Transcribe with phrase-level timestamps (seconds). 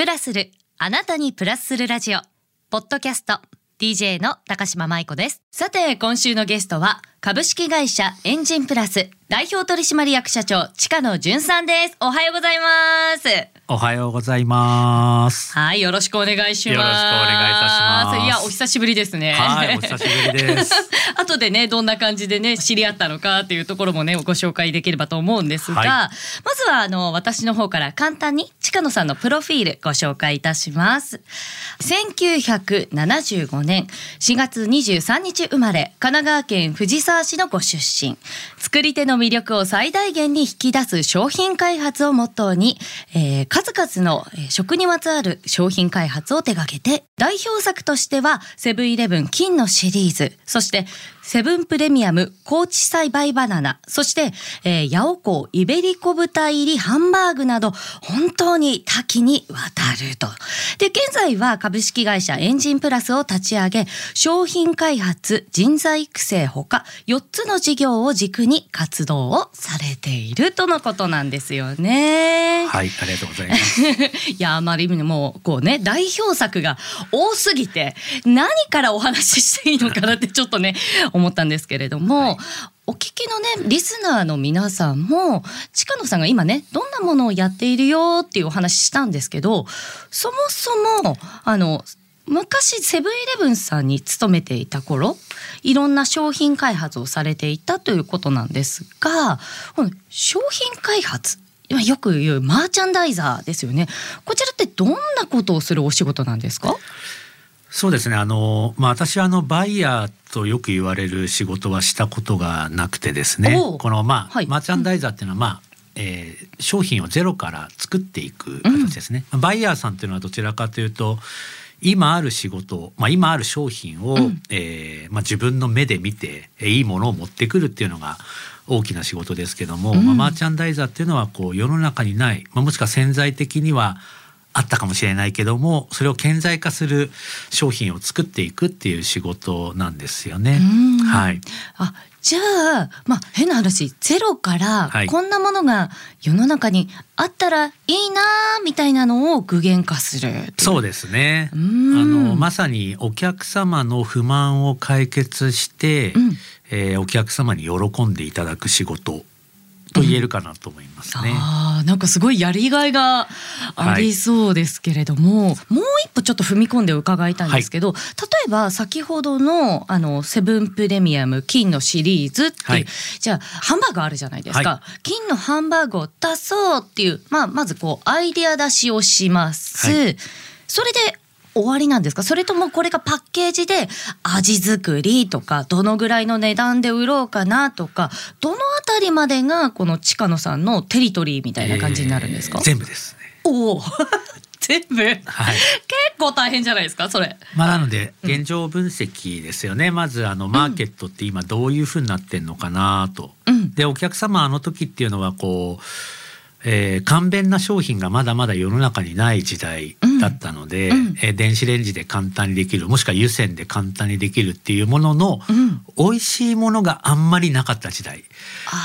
[0.00, 2.20] プラスる、あなたにプラスするラジオ、
[2.70, 3.38] ポッドキャスト、
[3.78, 5.42] DJ の高島舞子です。
[5.50, 11.98] さて、今週のゲストは、株式会社エンジンプラス代表取締役社長、近野淳さんです。
[12.00, 13.59] おはようございます。
[13.72, 15.52] おはようございます。
[15.52, 16.76] はい、よろしくお願いします。
[16.76, 19.32] よろしくお願いいたしますいや、お久しぶりですね。
[19.32, 20.74] はい、お久しぶりです。
[21.14, 25.90] 後でねどんな感じでね知り合ったのかっていうところもねご紹介できればと思うんですが、はい
[26.44, 31.20] まずはあの私の方から簡単に近野さんのプロフィールご紹介いたします
[31.80, 33.86] 1975年
[34.18, 38.16] 4月23日生まれ神奈川県藤沢市のご出身
[38.58, 42.78] 作り手の魅力を最大限に引き出す商品開発をモットーに、
[43.14, 50.86] えー数々の食にまつわる商品開発を手掛けて代表作としてはセブンイレブン金のシリーズそして
[51.22, 54.32] セブンプレミアム高知栽培バナナそして、
[54.64, 60.26] えー、ヤオコーイベリコ豚入りハンバーグなど本当に多岐にわたると
[60.78, 72.66] で現在は株式会社エンジンプラスを立ち上げ商品開発人材育成ほか4つの事業を軸に活動をされているとのことなんですよね。
[72.66, 73.80] はい、ありがとうございます。
[74.30, 76.78] いやあまりにもこうね代表作が
[77.12, 80.74] 多すぎて何からお話ししていいのかなってちょっとね
[81.12, 82.38] 思ったんですけれども、
[82.90, 89.64] お聞きのねリスナーの皆さんも近野さんが今ねどんなものをやっているよっていうお話したんですけど
[90.10, 91.84] そもそもあの
[92.26, 95.16] 昔セブンイレブンさんに勤めていた頃
[95.62, 99.38] いろんな商品開発をされていたということなんですが
[99.76, 103.86] この商品開発今よく言うマーチャンダイザーですよね。
[104.24, 104.96] こちらってどんな
[105.30, 106.74] ことをするお仕事なんですか？
[107.70, 108.16] そうですね。
[108.16, 113.56] あの、まあ、私はあのバイヤーとよく言われる仕事はしたことがなくてですね。
[113.78, 115.60] このまあ、はいマーチャンダイザーっていうのはまあ。
[115.96, 121.18] えー商品をゼロから作っていく形ですね、バイヤーさんっていうのはどちらかというと
[121.80, 128.18] 今ある仕事、まあ、今ある商品を、うんえーまあ、自分の目で見てえーいいものを持ってくるっていうのが
[128.66, 133.96] 大きな仕事ですけども、うんまあ、マーチャンダイザーっていうのはこう世の中にない、まあ、もしくは潜在的には
[134.52, 137.10] あったかもしれないけどもそれを顕在化する
[137.50, 140.58] 商品を作っていくっていう仕事なんですよね。
[140.60, 140.98] うん。
[141.04, 141.40] はい、
[141.76, 142.40] あじゃ
[142.82, 145.06] あまあ変な話ゼロからはい。
[145.06, 145.90] こんなものが
[146.20, 151.50] 世の中にあったらいいなーみたいなのを具現化するそうですね。
[151.52, 152.28] あうん。
[152.28, 156.36] のまさにお客様の不満を解決して、うん。
[156.72, 159.24] えーお客様に喜んでいただく仕事
[159.92, 161.32] と言えるかなと思いますね。
[161.34, 163.28] あーなんかすごいやりがいが
[163.76, 167.98] ありそうですけれども、もう一歩ちょっと踏み込んで伺いたいんですけど、例
[168.46, 172.86] えば先ほどのあのセブンプレミアム金のシリーズっていう、はい。
[173.18, 179.86] じゃあハンバーグあるじゃないですか、は金のハンバーグを出そうっていう、まあ、まずこうアイデア出しをします。
[179.88, 180.16] は
[180.66, 181.19] それで
[181.54, 182.22] 終わりなんですか？
[182.22, 183.88] それともこれがパッケージで
[184.22, 193.20] 味作りとかどのぐらいの値段で売ろうかなとかどのあたりまでがこの近野さんのテリトリーみたいな感じになるんですか、えー全部ですね。
[193.44, 193.82] おお
[194.60, 194.96] 全部？
[194.96, 195.56] 結はい。
[196.18, 197.08] 構大変じゃないですか？
[197.10, 197.36] それ。
[197.56, 203.32] まあ、なので現状分析ですよね、まずあのマーケットって今どういうふうになってんのかなと。
[203.46, 205.82] うんでお客様あの時っていうのはこう、
[206.64, 210.96] えー簡便な商品がまだまだ世の中にない時代だったので、うん。
[210.98, 215.80] うんえー電子レンジで簡単にできるもしくは湯煎で簡単にできるっていうものの、うん。
[215.96, 218.24] 美味しいものがあんまりなかった時代。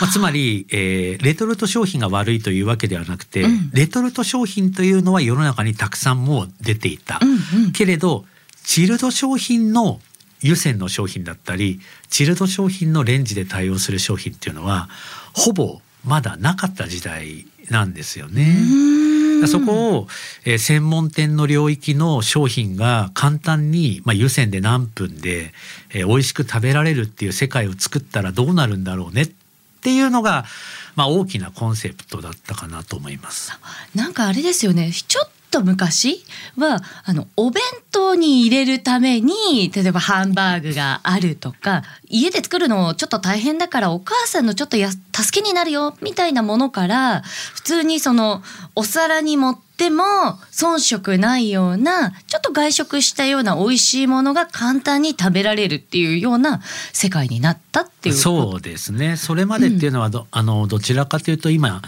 [0.02, 3.69] まあ、つまり、えーレトルト商品が悪いというわけではなくて、うん。
[3.72, 7.19] レトルト商品というのは世の中にたくさんもう出ていた。
[7.22, 7.72] うんうん。
[7.72, 8.25] けれど
[8.63, 10.00] チルド商品の
[10.42, 14.90] 湯煎の商品だったりチルド商品のレンジで対応する商品っていうのは
[15.34, 18.57] ほぼまだなかった時代なんですよね。
[18.59, 20.07] うんそこを、
[20.45, 25.53] えー専門店の領域の商品が簡単に、まあ、湯煎で何分で、
[25.94, 29.27] えー美味しく食べられるっていう世界を作ったらどうなるんだろうねっ
[29.81, 30.45] ていうのが、
[30.95, 33.51] まあ、大きなコンセプトだったかなと思います。
[33.94, 36.25] なんかあれですよねちょっと昔
[36.57, 48.44] はあのお弁当に入れるために例えばハンバーグがあるとか家で作るのちょっと大変だからお母さんのちょっとや助けになるよみたいなものから普通にその
[48.75, 50.03] お皿に盛っても
[50.51, 59.15] 遜色ないようなちょっと外食したような美味しいものが簡単に食べられるっていうような世界になったっていうそうですね。
[59.15, 61.81] それまでっていうのはど,、あのどちらかというと今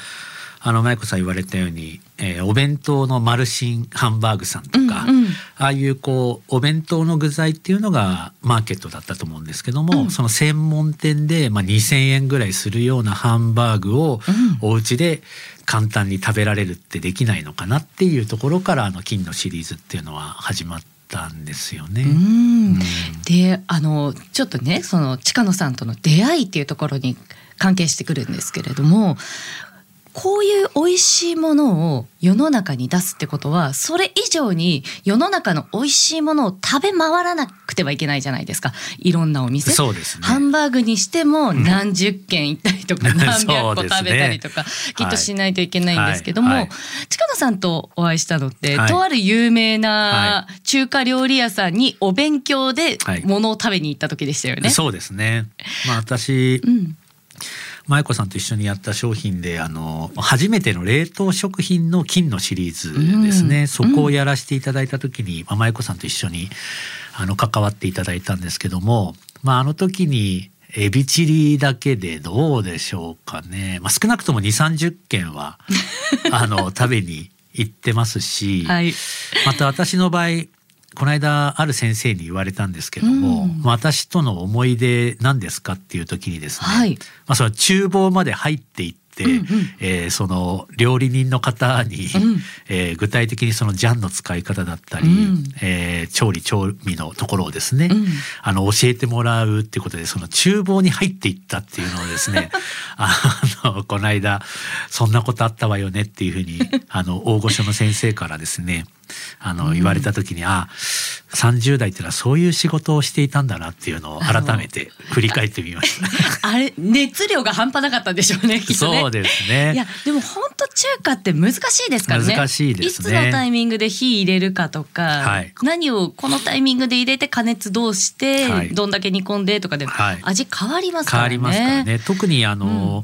[0.59, 5.25] あの舞子さん言われたように、えーお弁当のマルシンハンバーグさんとか、うんか、うん。
[5.57, 10.12] ああいうこうお弁当の具材っていうのがマーケットだったと思うんですけども、うん。
[10.12, 14.19] その専門店で、まあ、2,000円ぐらいするようなハンバーグを
[14.62, 14.69] うん。
[14.69, 15.21] お家で
[15.65, 22.04] 簡単に食べられるってできないのかなっていうところからあの金のシリーズっていうのは始まったんですよね。
[22.04, 22.09] うん。
[22.09, 22.80] うん。
[23.25, 27.18] であのちょっとねその近野さんとの出会いっていうところに
[27.57, 29.18] 関係してくるんですけれども
[30.19, 38.74] こういう美味しいものを世の中に出すってことはそれ以上に世の中の美味しいものを食べ回らなくてはいけないじゃないですか。
[38.98, 39.69] いろんなお店。
[39.74, 40.25] そうですね。
[40.25, 44.66] ハンバーグにしても何十軒行ったりとか、 うん何百個食べたりとか、
[44.96, 46.60] きっとしないといけないんですけども、はい。
[46.62, 46.69] はい。
[47.10, 48.90] 近野さんとお会いしたのって、はい。
[48.90, 53.22] とある有名なは中華料理屋さんにお勉強ではい。
[53.24, 54.72] 物を食べに行った時でしたよね。
[54.72, 55.46] そうですね。
[55.86, 56.96] まあ私うん、
[57.88, 62.94] 舞子さんと一緒にやった商品であの初めての冷凍食品の金のシリーズ
[63.24, 63.68] ですね、うん。
[63.68, 66.50] そこをやらせていただいた時に、まあ、舞子さんと一緒に
[67.16, 75.57] あの関わっていただいたんですけども、まあ、あの時にエビチリだけでどうでしょうかね、まあ、少なくとも2 3 0件は
[76.31, 78.94] あの食べに行ってますし、はい。
[79.45, 80.28] また私の場合
[80.97, 83.61] この間ある先生に言われたんですけども、うん。
[83.63, 86.97] 私との思い出何ですかっていう時にですね、はい。
[87.27, 89.45] まあ、その厨房まで入っていって、うんうん。
[89.79, 92.41] えーその料理人の方に、うん。
[92.67, 95.44] えー具体的にそのジャンの使い方だったり、うん。
[95.61, 98.07] えー調理調味のところをですね、うん。
[98.41, 102.49] あの教えてもらうっていうことでその厨房に入っていったっていうのをですね
[102.97, 103.15] あ
[103.63, 104.41] のこの間
[104.89, 106.59] そんなことあったわよねっていうふうに
[106.89, 108.85] あの大御所の先生からですね
[109.39, 110.68] あの言われた時に、あ
[111.33, 116.07] 30代っていうのはそういう仕事をしていたんだなっていうのを改めて振り返ってみました。
[116.48, 118.62] あれ熱量が半端なかったんでしょうね。
[118.62, 119.74] きっとねそうですね。
[119.74, 122.36] いやでも本当中華って難しいですからね。
[122.36, 131.38] 難しいですねいつのタイミングで火入れるかとか、はい何をこのタイミングで入れて加熱どうして、はいどんだけ煮込んでとかで、はい味変わりますからね。
[131.38, 132.00] 変わりますからね。
[132.00, 133.04] 特にあの、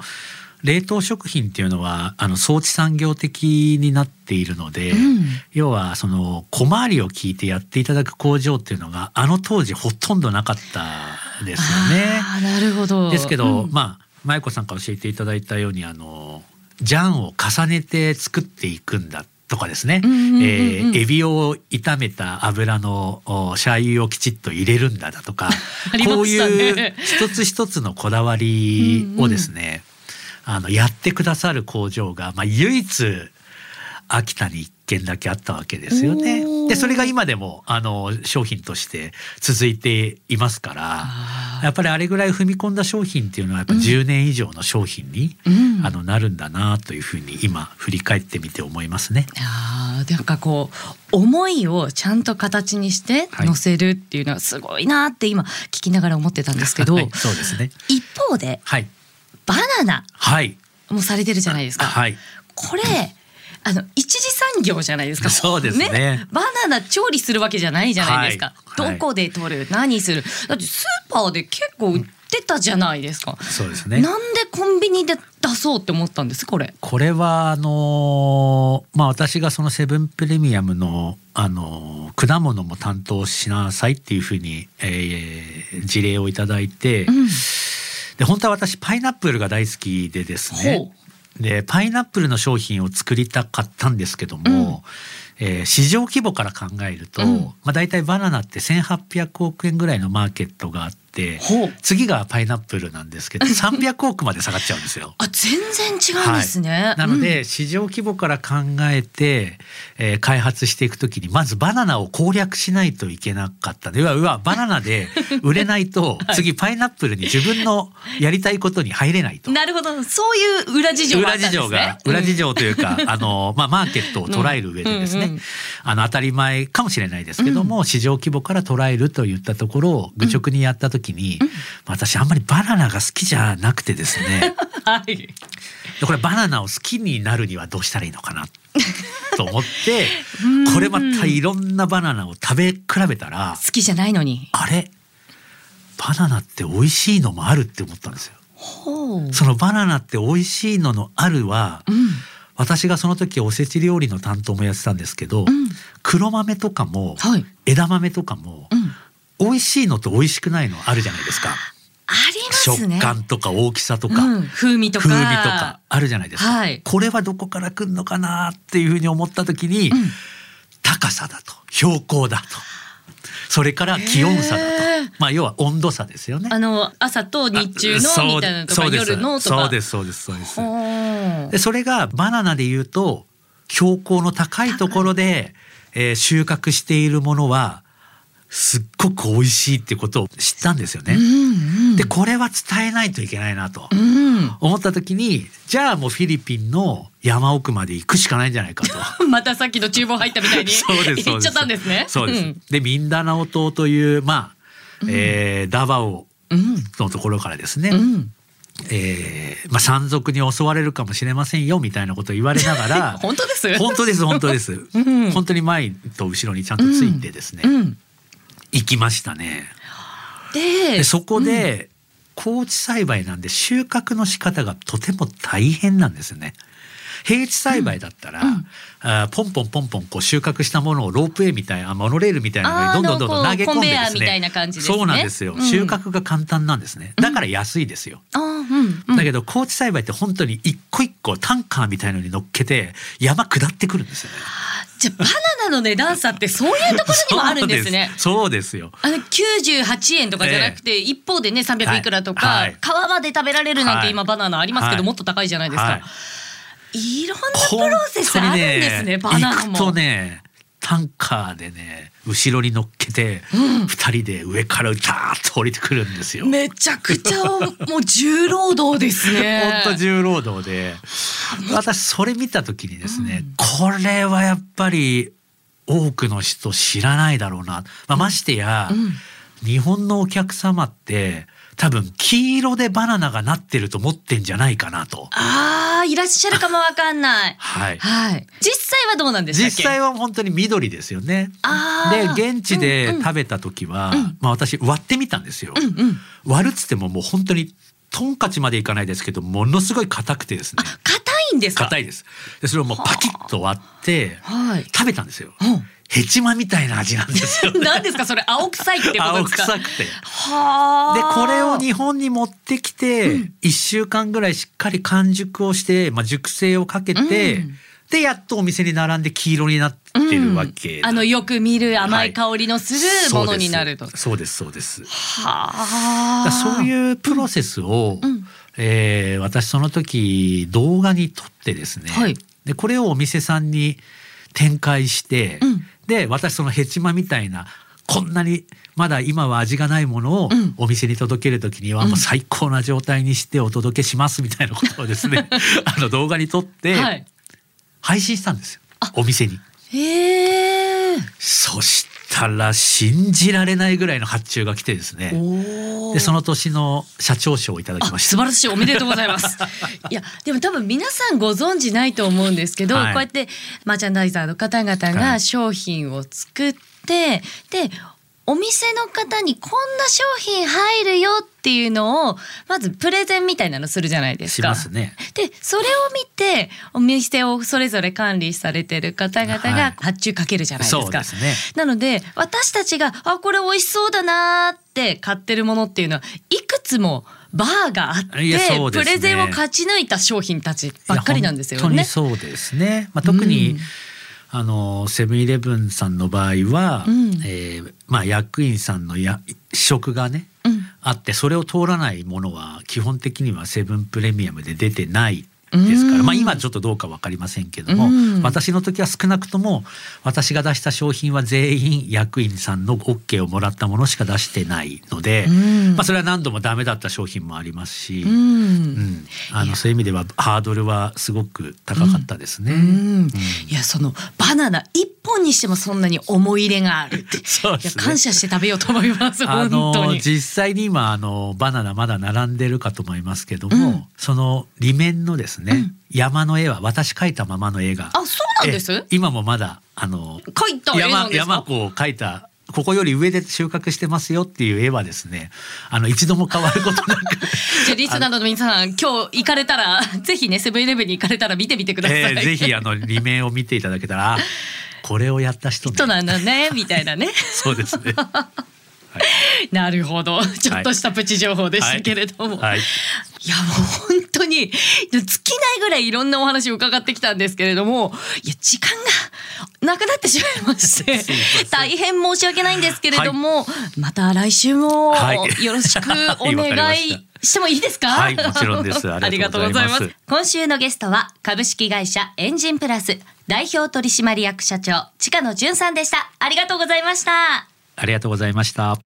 [0.64, 5.24] 冷凍食品っていうのはあの装置産業的になっているので、うん。
[5.52, 12.22] 要はその小回りを聞いてやっていただく工場っていうのがあの当時ほとんどなかったですよね。
[12.42, 13.12] なるほど。
[13.12, 13.72] ですけど、うん。
[13.72, 16.44] まあ舞子さんから教えていただいたようにあの
[16.82, 25.50] ジャンを重ねて作っていくんだとかですね、うんうんうんうんえーエビを炒めた油のおシャー油をきちっと入れるんだだとか
[25.92, 29.84] ありまこういう一つ一つのこだわりをですね、
[30.46, 33.06] あのやってくださる工場が、まあ、唯一
[34.08, 36.68] 秋田に一軒だけあったわけですよね。
[36.68, 41.06] でそれが今でもあの商品として続いていますから。
[41.64, 49.26] やっぱりあれぐらい踏み込んだ商品っていうのはやっぱ10年以上の商品に、うんあのなるんだなというふうに今振り返ってみて思いますね。
[49.38, 57.70] あーなんかこう思いをちゃんと形にしてはい載せるっていうのはすごいなって今聞きながら思ってたんですけど、はい、そうですね。
[57.88, 58.88] 一方ではい
[59.46, 60.58] バナナはい
[60.90, 61.86] もされてるじゃないですか。
[61.86, 62.18] はい
[62.56, 62.84] これ
[63.66, 65.30] あの一次産業じゃないですか。
[65.30, 68.48] そうですねバナナ調理するわけじゃないじゃないですか。
[68.48, 70.24] はいはいどこで取る、何する。
[70.48, 73.38] だってスーパーで結構売ってたじゃないですか。
[73.42, 74.02] そうですね。
[74.02, 76.74] なんでコンビニで出そうって思ったんですこれ。
[76.80, 87.28] これはあのまあ私がそのセブンプレミアムのあの果物も担当しなさいっていうふうに、えー事例をいただいて、うん。
[88.18, 90.78] で本当は私パイナップルが大好きでですね。
[90.78, 90.92] ほ
[91.40, 94.84] でパイナップルの商品を作りたかったんですけども、
[95.40, 97.42] えー市場規模から考えると、うん。
[97.46, 101.74] まあ、大体バナナって1,800億円ぐらいのマーケットがあってほう。
[101.82, 105.16] 次がパイナップルなんですけど 300億まで下がっちゃうんですよ。
[105.18, 106.96] あ全然違うんですね。
[106.98, 109.58] なので市場規模から考えて、
[109.98, 115.10] えー開発していくときにまずバナナを攻略しないといけなかったでうわうわバナナで
[115.44, 119.50] 売れないと次パイナップルに自分のやりたいことに入れないと。
[119.50, 119.56] うん。
[119.56, 120.04] なるほど。
[120.04, 121.38] そういう裏事情があ裏。
[121.40, 125.42] 事情が裏事情というか、あのまあマーケットを捉える上でですね、うんうんうん
[125.86, 131.40] あの当たり前かもしれないですけども、市場規模から捉えるといったところを愚直にやった時に、
[131.86, 134.56] 私あんまりバナナが好きじゃなくてですね
[134.86, 135.18] はい。
[135.18, 135.28] で
[136.06, 138.46] これバナナを好きになるにはどうしたらいいのかな
[139.38, 140.08] と思って
[140.74, 144.50] これまたいろんなバナナを食べ比べたら好きじゃないのに。
[144.54, 144.92] あれ？
[145.98, 148.34] バナナって美味しいのもあるって思ったんですよ。
[149.34, 152.10] そのバナナって美味しいののあるは、うん。
[152.56, 155.64] 私がその時おせち料理の担当もやってたんですけど、うん
[156.04, 157.46] 黒豆とかも、はい。
[157.66, 158.92] 枝豆とかも、うん。
[159.40, 161.50] 美味しいのと美味しくないのあるじゃないですか。
[162.06, 163.00] ありますね。
[163.00, 165.08] 食感とか大きさとか、うん、風味とか。
[165.08, 165.80] 風味とか。
[165.90, 166.82] あるじゃないですか、はい。
[166.84, 169.98] これはどこから来るのかなっていうふうに思った時に、うん。
[170.82, 172.44] 高さだと標高だと。
[173.50, 174.84] それから気温差だと。
[175.20, 176.50] まあ要は温度差ですよね。
[176.52, 179.62] あの朝と日中のみたいなのとか夜のとか。
[179.62, 181.52] そうですそうですそうです。
[181.52, 183.26] でそれがバナナで言うと
[183.70, 185.54] 標高の高いところで、
[185.94, 187.83] えー収穫しているものは
[188.56, 191.16] すっごく美味しいってことを知ったんですよね。
[191.16, 198.94] うんでこれは伝えないといけないなとうん思った時にじゃあもうフィリピンの山奥まで行くしかないんじゃないかと。
[199.24, 202.06] う んまたさっきの厨房入ったみたいに そうです言っちゃったんですね。
[202.08, 202.42] そうです。
[202.44, 204.52] んでミンダナオ島というま
[205.02, 208.32] あ、えーダバオうんのところからですね、うん
[208.92, 213.80] えーまあ、山賊に襲われるかもしれませんよみたいなことを言われながら 本当です。
[213.80, 217.98] 本当です本当です、うん本当に前と後ろにちゃんとついてですね、うん。
[218.74, 219.70] 行きましたね。
[220.54, 221.90] ででそこで
[222.36, 226.54] 高地栽培なんで収穫の仕方がとても大変なんですよね。
[227.24, 228.66] 平地栽培だったら、うん
[229.06, 233.92] あーポンポンポンポンこう収穫したものをロープウェイみたいなモノレールみたいなのにどんどんどんどん投げ込んでですね。
[233.92, 234.98] ヤーみたいな感じですね。
[234.98, 235.62] そうなんですよ、うん。
[235.62, 237.14] 収穫が簡単なんですね。
[237.18, 238.22] だから安いですよ、
[239.16, 244.38] だけど高地栽培って本当に一個一個タンカーみたいのに乗っけて山下ってくるんですよね。
[245.00, 248.12] じゃあバナナの値段差ってそういうところにもあるんですね。
[248.18, 248.78] そうです。
[248.78, 248.92] よ。
[249.02, 252.78] あの98円とかじゃなくて、一方でね300いくらとか、はい。
[252.80, 254.06] 皮まで食べられるなんはい。
[254.08, 255.06] て今バナナありますけど、はい。
[255.06, 256.02] もっと高いじゃないですか、はい。
[256.94, 259.78] い、ろんなプロセスあるんですねバナナも。
[259.78, 260.43] とね
[260.84, 263.88] タンカーでね後ろに乗っけてうん。
[263.88, 266.46] 二、人で上からダーッと降りてくるんですよ。
[266.46, 269.82] めちゃくちゃもう重労働ですね。
[269.84, 270.96] 本当重労働で。
[271.72, 275.32] 私それ見た時にですね、これはやっぱり
[275.88, 279.14] 多くの人知らないだろうな、まあ、ましてや、うん。
[279.66, 285.30] 日本のお客様って多分黄色でバナナがなってると思ってんじゃないかなと。
[285.34, 287.56] ああいらっしゃるかもわかんない。
[287.60, 288.48] はい、はい。
[288.62, 289.76] 実際はどうなんでしたっけ？
[289.78, 291.52] 実際は本当に緑ですよね。
[292.12, 295.74] で現地でうんうん食べた時は、うんまあ私割ってみたんですよ。
[295.76, 296.20] うんうん。
[296.46, 297.74] 割るっつってももう本当に
[298.12, 301.86] トンカチまでいかないですけどものすごい硬くてですねあ硬いんですか？
[301.86, 302.26] 硬いです。
[302.62, 304.84] でそれをもうパキッと割ってはい。
[304.96, 305.54] 食べたんですよ。
[305.60, 307.80] うんヘチマみたいな味なんですよ、ね。
[307.84, 309.66] 何ですかそれ青臭いってこと青ですか？
[309.66, 310.08] 臭くて。
[310.22, 311.18] はあ。
[311.18, 317.78] でこれを日本に持ってきてうん1週間ぐらいしっかり完熟をして、まあ、熟成をかけて、うん
[318.10, 323.00] でやっとお店に並んで黄色になってるわけうんあのよく見る甘いは香りのする
[323.34, 324.06] ものになると。
[324.16, 326.52] そうですそうですそうですだはあ。
[326.52, 328.46] そういうプロセスを、うん
[328.78, 333.98] えー私その時動画に撮ってですね、はいでこれをお店さんに
[334.54, 337.66] 展開して、うんで私そのヘチマみたいな
[338.08, 345.48] こんなにまだ今は味がないものをうんお店に届ける時にはもう最高な状態にしてお届けしますみたいなことをですね
[345.86, 347.26] あの動画に撮ってはい。
[348.02, 349.58] 配信したんですよ、あお店に。
[349.92, 351.18] へえ。
[351.40, 355.32] そしたら信じられないぐらいの発注が来てですね。
[356.14, 358.28] でその年の社長賞をいただきました。
[358.28, 358.68] あ素晴らしい。
[358.70, 359.58] おめでとうございます。
[360.10, 363.14] いやでも多分皆さんご存知ないと思うんですけど、はい。
[363.14, 363.48] こうやって
[363.86, 365.42] マーチャンダイザーの方々がはい。
[365.42, 367.92] 商品を作って、で
[368.46, 374.70] お店の方にこんな商品入るよっていうのをまずプレゼンみたいなのするじゃないですしか。
[374.70, 375.16] ますね。
[375.34, 381.02] でそれを見てお店をそれぞれ管理されてる方々はいが発注かけるじゃないですか。
[381.02, 381.54] そうですね。
[381.76, 387.24] なので私たちがあこれ美味しそうだなーって買ってるものっていうのはいくつも
[387.54, 388.58] バーがあって、ね
[388.92, 391.82] プレゼンを勝ち抜いた商品たちばっかりなんですよね。
[391.84, 393.10] 本当にそうですね。
[393.14, 393.80] まあ、特に、うん
[394.56, 397.42] あのセブンイレブンさんの場合は、うん。
[397.44, 399.40] えーまあ、役員さんのや
[399.74, 400.86] 試食がねうん。
[401.02, 406.26] あってそれを通らないものは基本的にはセブンプレミアムで出てないですから、うん。
[406.26, 408.42] まあ、今ちょっとどうか分かりませんけども、うん。
[408.44, 409.84] 私の時は少なくとも
[410.24, 415.96] 私が出した商品は全員役員さんの OK をもらったものしか出してないので、うん。
[415.96, 418.22] まあ、それは何度もダメだった商品もありますし。
[418.22, 418.34] うん。
[418.34, 418.36] う
[418.96, 422.74] ん、あのそういう意味ではハードルはすごく高かったですね。
[422.74, 423.28] うん。
[423.70, 427.80] いやそのバナナ一本にしてもそんなに思い入れがあるって そうね。
[427.84, 430.22] いや感謝して食べようと思いますあ本当のに。
[430.22, 434.04] 実際に今あのバナナまだ並んでるかと思いますけども、うん。
[434.18, 435.96] その裏面のですね、うん。
[436.12, 438.10] 山の絵は私描いたままの絵が。
[438.14, 438.94] あそうなんです？
[438.94, 441.54] え今もまだあの書いた山ですか？
[441.54, 445.52] 山子を描いたここより上で収穫してますよっていう絵はですね
[445.90, 447.36] あの一度も変わることなく。
[447.86, 452.20] じゃあリスナーの皆さん今日行かれたらぜひねセブンイレブンに行かれたら見てみてください。
[452.22, 454.38] えーぜひあの裏面を見ていただけたらあ
[455.02, 455.96] これをやった人ね。
[455.96, 457.28] 人なんだねみたいなね。
[457.52, 458.14] そうですね。
[459.72, 460.42] なるほど。
[460.46, 462.82] ちょっとしたプチ情報でしたけれども、はい、い
[463.50, 464.72] やもう本当に
[465.12, 469.04] 尽きないぐらいいろんなお話を伺ってきたんですけれどもいや時間が
[469.82, 471.24] なくなってしまいまして
[471.72, 473.66] 大変申し訳ないんですけれども、
[473.98, 475.64] また来週もはい。
[475.64, 478.08] よろしくお願いしてもいいですか？
[478.12, 479.12] はいもちろんで す。
[479.12, 480.10] ありがとうございます。
[480.28, 486.32] 今週のゲストは株式会社エンジンプラス代表取締役社長近野淳さんでした。
[486.40, 487.68] ありがとうございました。
[487.96, 489.04] ありがとうございました